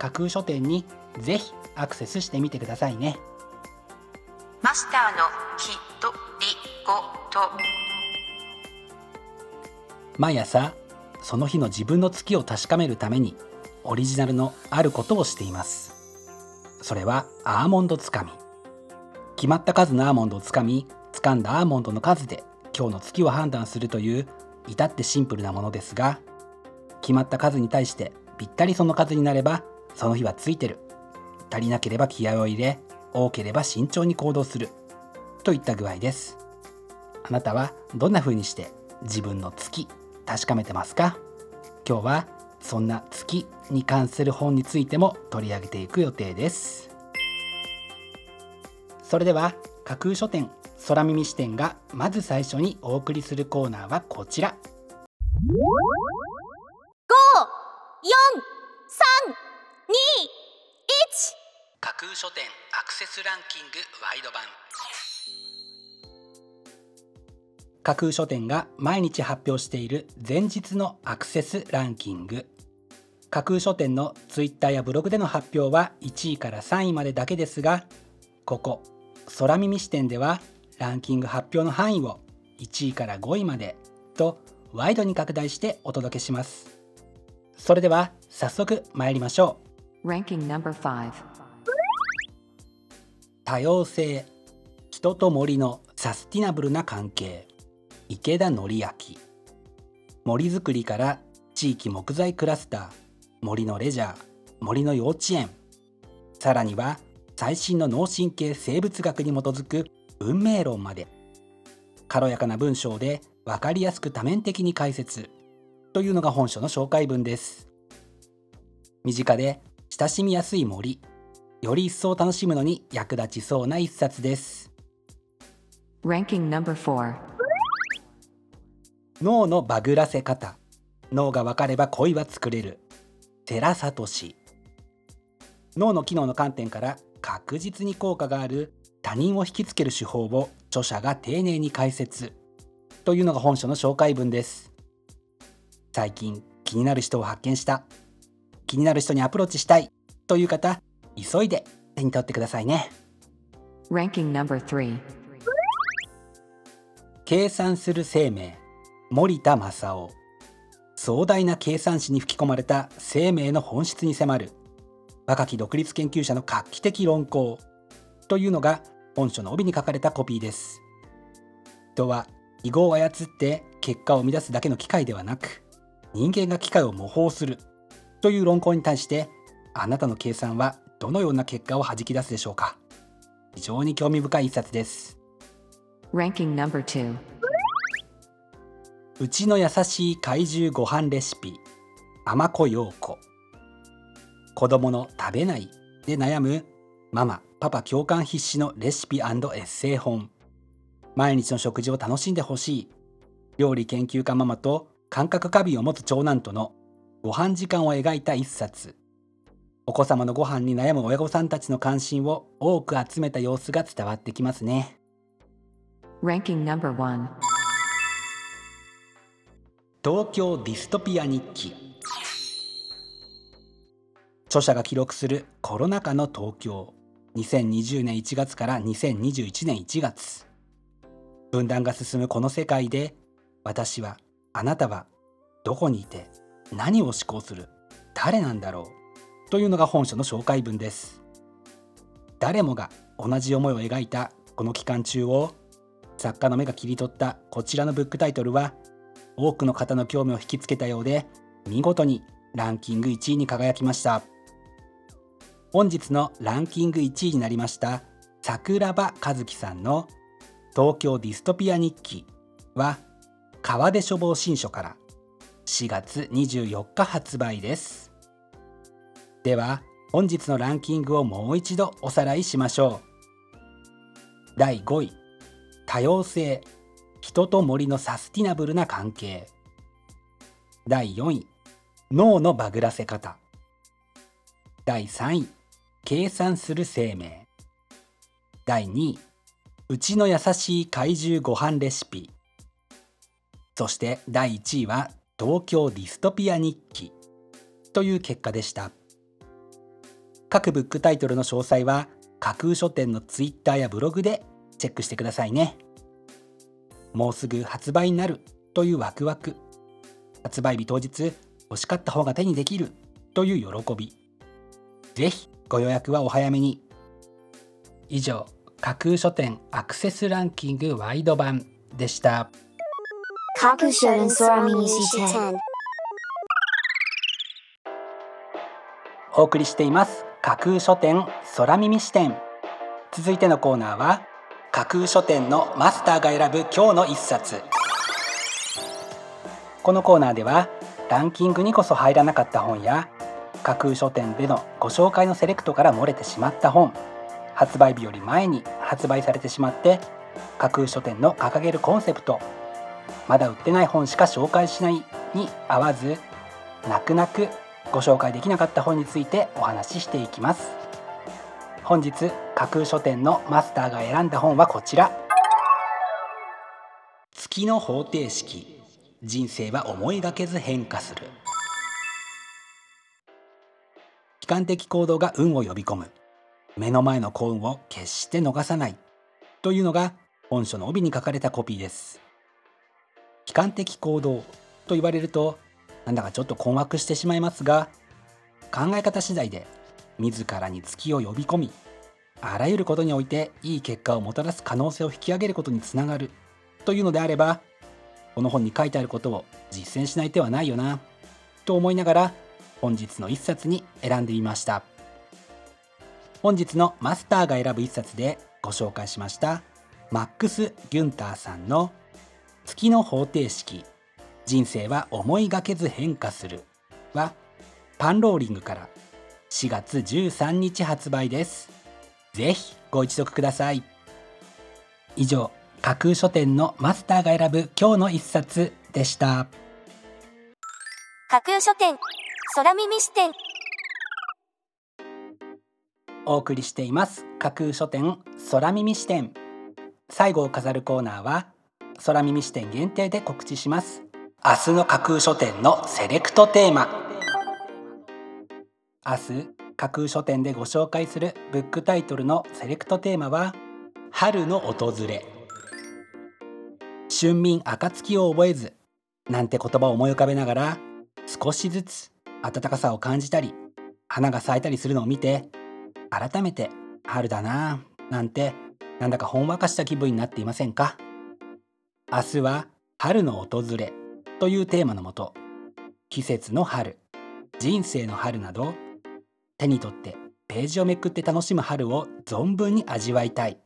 [0.00, 0.86] 架空書店に
[1.20, 3.18] ぜひアクセスしてみてくださいね。
[4.62, 5.24] マスターの
[5.58, 6.46] きっとり
[6.86, 6.94] ご
[7.30, 7.50] と。
[10.16, 10.72] 毎朝
[11.22, 13.36] その日の自分の月を確かめるために
[13.84, 15.92] オリジナルのあることをしています。
[16.80, 18.30] それはアーモンドつかみ。
[19.36, 22.42] 決まった数のアーモンドをつかみ掴んだアーモンドの数で
[22.74, 24.26] 今日の月を判断するという
[24.66, 26.20] 至ってシンプルなものですが
[27.02, 29.62] 決まった数に対してぴったりその数になれば
[29.94, 30.78] その日はついてる。
[31.52, 32.78] 足りなければ気合を入れ
[33.12, 34.68] 多ければ慎重に行動する。
[35.42, 36.38] といった具合です。
[37.22, 39.88] あなたはどんな風にして自分の月
[40.26, 41.18] 確かめてますか？
[41.88, 42.28] 今日は
[42.60, 46.90] そんな月に関する本についても取り上げていく予定です。
[49.02, 50.50] それでは架空書店
[50.86, 54.54] 空耳視点がまず最初にお送りするコーナーはこちら。
[55.46, 55.54] 5
[58.02, 58.49] 4
[62.00, 62.44] 架空書店
[62.80, 64.40] アクセスランキングワイド版。
[67.82, 72.46] 架空書店が毎日発表している前日のアクセスランキング。
[73.28, 77.84] 架空書店のツイッターやブログでの発表は1位から3位までだけですが
[78.46, 78.82] ここ
[79.38, 80.40] 空耳視点では
[80.78, 82.20] ランキング発表の範囲を
[82.60, 83.76] 1位から5位まで
[84.16, 84.40] と
[84.72, 86.78] ワイドに拡大してお届けします。
[87.58, 89.58] それでは早速参りましょ
[90.02, 90.08] う。
[90.08, 91.29] Ranking number 5
[93.50, 94.26] 多様性
[94.92, 97.48] 人と森のサスティナブルな関係
[98.08, 98.84] 池田則明。
[100.24, 101.18] 森づくりから
[101.52, 102.90] 地域木材クラスター
[103.42, 104.16] 森のレジャー
[104.60, 105.50] 森の幼稚園。
[106.38, 107.00] さらには
[107.34, 109.86] 最新の脳神経生物学に基づく
[110.20, 111.08] 運命論まで。
[112.06, 115.28] 軽やかな文章で分かりやすく多面的に解説。
[115.92, 117.68] というのが本書の紹介文です。
[119.02, 121.00] 身近で親しみやすい森
[121.62, 124.72] より一層楽しむのに役立ちそうな一冊です。
[126.02, 127.14] Ranking number 4
[129.20, 130.56] 脳のバグらせ方。
[131.12, 132.80] 脳が分かれば恋は作れる。
[133.44, 134.06] 寺聡
[135.76, 138.72] 脳の機能の観点から確実に効果がある。
[139.02, 142.32] 他人を引きつける手法を著者が丁寧に解説。
[143.04, 144.72] というのが本書の紹介文です。
[145.92, 147.84] 最近気になる人を発見した。
[148.66, 149.92] 気になる人にアプローチしたい。
[150.26, 150.80] という方
[151.16, 152.90] 急いで手に取ってくださいね。
[153.90, 154.98] Ranking number 3
[157.24, 158.58] 計算する生命
[159.10, 160.10] 森田正夫
[160.96, 164.50] 壮大な計算史に吹き込まれた生命の本質に迫る
[165.26, 167.58] 若き独立研究者の画期的論考。
[168.26, 168.82] というのが
[169.14, 170.80] 本書の帯に書かれたコピーです。
[171.94, 172.26] 人は
[172.64, 175.62] 記号を操って結果を生み出すだけの機械ではなく
[176.14, 177.58] 人間が機械を模倣する。
[178.20, 179.28] という論考に対して
[179.72, 182.76] あなたの計算はどのような結果を弾き出すでしょうか？
[183.54, 185.18] 非常に興味深い一冊です。
[186.12, 187.16] Ranking number 2
[189.18, 191.54] うちの優しい怪獣ご飯レシピ。
[192.26, 193.18] 甘子陽子
[194.54, 195.70] 子供の食べない
[196.04, 196.66] で悩む。
[197.12, 200.28] ママパパ共感必至のレシピエッセイ本。
[201.16, 202.90] 毎日の食事を楽しんでほしい。
[203.56, 206.72] 料理研究家ママと感覚過敏を持つ長男との
[207.22, 208.96] ご飯時間を描いた一冊
[209.90, 215.00] お子様のご飯に悩む親御さんたちの関心を多く集めた様子が伝わってきますね。
[216.22, 217.26] Ranking number 1
[220.04, 221.74] 東京ディストピア日記。
[224.46, 226.94] 著者が記録するコロナ禍の東京。
[227.34, 230.46] 2020年1月から2021年1月
[231.50, 233.16] 分断が進むこの世界で
[233.64, 234.18] 私は
[234.52, 235.06] あなたは
[235.64, 236.28] どこにいて
[236.72, 237.68] 何を思考する
[238.14, 238.99] 誰なんだろう
[239.50, 241.20] というのが本書の紹介文です。
[242.38, 242.88] 誰もが
[243.18, 245.54] 同じ思いを描いたこの期間中を
[246.16, 248.72] 作家の目が切り取ったこちらのブックタイトルは
[249.36, 251.26] 多くの方の興味を引きつけたようで
[251.68, 252.22] 見事に
[252.54, 254.22] ランキング1位に輝きました。
[255.72, 258.02] 本日のランキング1位になりました
[258.42, 260.08] 桜庭和樹さんの
[260.72, 262.26] 東京ディストピア日記
[262.74, 262.98] は
[263.62, 264.96] 川出書房新書から
[265.66, 268.09] 4月24日発売です。
[269.42, 269.82] では
[270.12, 273.10] 本日のランキングをもう一度おさらいしましょう。
[274.58, 275.12] 第5位
[275.86, 276.62] 多様性
[277.20, 279.46] 人と森のサスティナブルな関係。
[280.86, 281.46] 第4位
[282.10, 283.36] 脳のバグらせ方。
[284.84, 285.48] 第3位
[286.04, 287.46] 計算する生命。
[288.66, 289.18] 第2位
[289.88, 292.30] うちの優しい怪獣ご飯レシピ。
[293.76, 297.12] そして第1位は東京ディストピア日記。
[297.92, 298.92] という結果でした。
[300.50, 302.08] 各ブックタイトルの詳細は
[302.40, 304.42] 架空書店のツイッターやブログで
[304.78, 305.78] チェックしてくださいね。
[307.12, 308.40] もうすぐ発売になる
[308.74, 309.54] というワクワク。
[310.42, 311.32] 発売日当日
[311.70, 312.90] 欲しかった方が手にできる
[313.32, 314.12] という喜び。
[315.14, 316.82] ぜひご予約はお早めに。
[318.08, 318.46] 以上
[318.80, 321.64] 架空書店アクセスランキングワイド版
[321.96, 322.50] でした。
[323.56, 325.54] 架空書店空耳視点
[329.36, 332.34] お送りしています架空書店空耳視点。
[333.12, 334.22] 続いてのコーナーは
[334.72, 337.62] 架空書店のマスターが選ぶ今日の一冊。
[339.82, 340.70] このコーナーでは
[341.10, 343.08] ランキングにこそ入らなかった本や
[343.62, 346.94] 架空書店でのご紹介のセレクトから漏れてしまった本
[347.54, 350.00] 発売日より前に発売されてしまって
[350.58, 352.40] 架空書店の掲げるコンセプト
[353.28, 354.94] まだ売ってない本しか紹介しない
[355.34, 356.16] に合わず
[356.88, 357.48] 泣く泣く
[357.92, 360.70] ご紹介できなかった本についてお話ししていきます。
[361.82, 365.10] 本日架空書店のマスターが選んだ本はこちら。
[367.32, 368.78] 月の方程式。
[369.22, 371.26] 人生は思いがけず変化する。
[374.42, 376.10] 悲観的行動が運を呼び込む。
[376.76, 378.96] 目の前の幸運を決して逃さない。
[379.60, 380.14] というのが
[380.48, 382.20] 本書の帯に書かれたコピーです。
[383.48, 384.44] 悲観的行動
[384.86, 385.58] と言われると
[386.10, 387.88] なんだかちょっと困惑してしまいますが
[388.72, 389.66] 考え方次第で
[390.18, 391.70] 自らに月を呼び込み
[392.40, 396.30] あらゆることにおいていい結果をもたらす可能性を引き上げることにつながる
[396.84, 397.60] というのであれば
[398.34, 400.98] この本に書いてあることを実践しない手はないよな
[401.64, 402.32] と思いながら
[402.80, 404.82] 本日の一冊に選んでみました。
[406.42, 409.62] 本日のマスターが選ぶ一冊でご紹介しました
[410.10, 411.92] マックス・ギュンターさんの
[412.64, 413.84] 月の方程式。
[414.46, 416.62] 人生は思いがけず変化する。
[417.12, 417.32] は
[417.98, 418.88] パンローリングから
[419.50, 421.68] 4月13日発売です。
[422.32, 423.82] ぜひご一読ください。
[425.16, 425.50] 以上
[425.82, 429.46] 架空書店のマスターが選ぶ今日の一冊でした。
[431.28, 431.96] 架空書店
[432.54, 433.32] 空耳視点。
[436.26, 437.24] お送りしています。
[437.38, 438.18] 架空書店
[438.50, 439.32] 空耳視点。
[440.10, 441.46] 最後を飾るコーナーは
[442.04, 444.02] 空耳視点限定で告知します
[444.42, 446.88] 明日の架空書店のセレクトテーマ。
[449.06, 453.54] 明日架空書店でご紹介するブックタイトルのセレクトテーマは
[454.10, 455.26] 春の訪れ。
[457.10, 458.72] 春眠暁を覚えず
[459.28, 460.78] なんて言葉を思い浮かべながら
[461.26, 463.52] 少しずつ暖かさを感じたり
[464.08, 465.50] 花が咲いたりするのを見て
[466.08, 466.70] 改めて
[467.04, 468.54] 春だなぁなんて
[469.00, 470.96] なんだかほんわかした気分になっていませんか？
[472.10, 473.92] 明日は春の訪れ。
[474.40, 475.34] というテーマのもと
[476.08, 476.98] 季節の春
[477.58, 478.74] 人生の春など
[479.58, 480.16] 手に取って
[480.48, 483.58] ページをめくって楽しむ春を存分に味わいたい。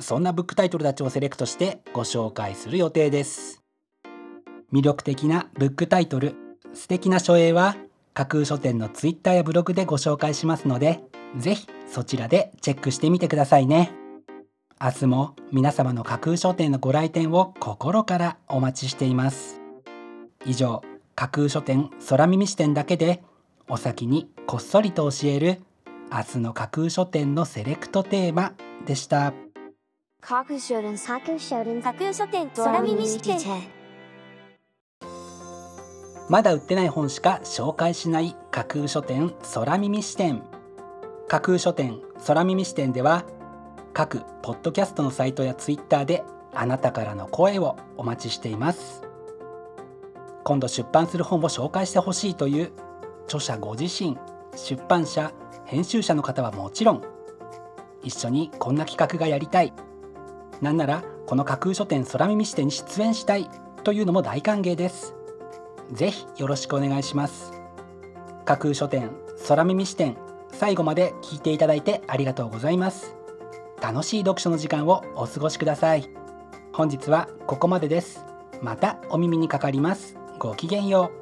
[0.00, 3.62] そんなブックタイトルたちをセレクトしてご紹介する予定です。
[4.72, 6.34] 魅力的なブックタイトル
[6.72, 7.76] 素敵な書影は
[8.14, 11.00] 架空書店のツイッターやブログでご紹介しますので
[11.36, 13.92] ぜひそちらでチェックしてみてくださいね。
[14.82, 19.59] 明日も皆様の架空書店のご来店を心からお待ちしています。
[20.44, 20.82] 以上
[21.14, 23.22] 架空書店空耳視点だけで
[23.68, 25.60] お先にこっそりと教える
[26.10, 28.54] 明日の架空書店のセレクトテーマ
[28.86, 29.32] でした。
[30.20, 33.38] 架空書店架空書店架空書店空耳視点。
[36.28, 40.42] まだ売ってない本しか紹介しない架空書店空耳視点。
[41.28, 43.24] 架空書店空耳視点では
[43.92, 49.09] 各ポッドキャストのサイトやツイッターであなたからの声をお待ちしています
[50.50, 52.72] 今度出版する本を紹介してほしいという
[53.26, 54.18] 著者ご自身
[54.56, 55.32] 出版社
[55.64, 57.04] 編集者の方はもちろん
[58.02, 59.72] 一緒にこんな企画がやりたい。
[60.60, 63.48] なんならこの架空書店空耳視点に出演したい
[63.84, 65.14] というのも大歓迎です。
[65.92, 67.52] ぜひよろしくお願いします。
[68.44, 69.12] 架空書店
[69.46, 70.16] 空耳視点
[70.50, 73.14] 最後まで聞いていただいてありがとうございます。
[73.80, 76.10] 楽しい読書の時間をお過ごしください。
[76.72, 78.24] 本日はここまでです。
[78.60, 80.19] またお耳にかかります。
[80.40, 81.19] ごきげんよう。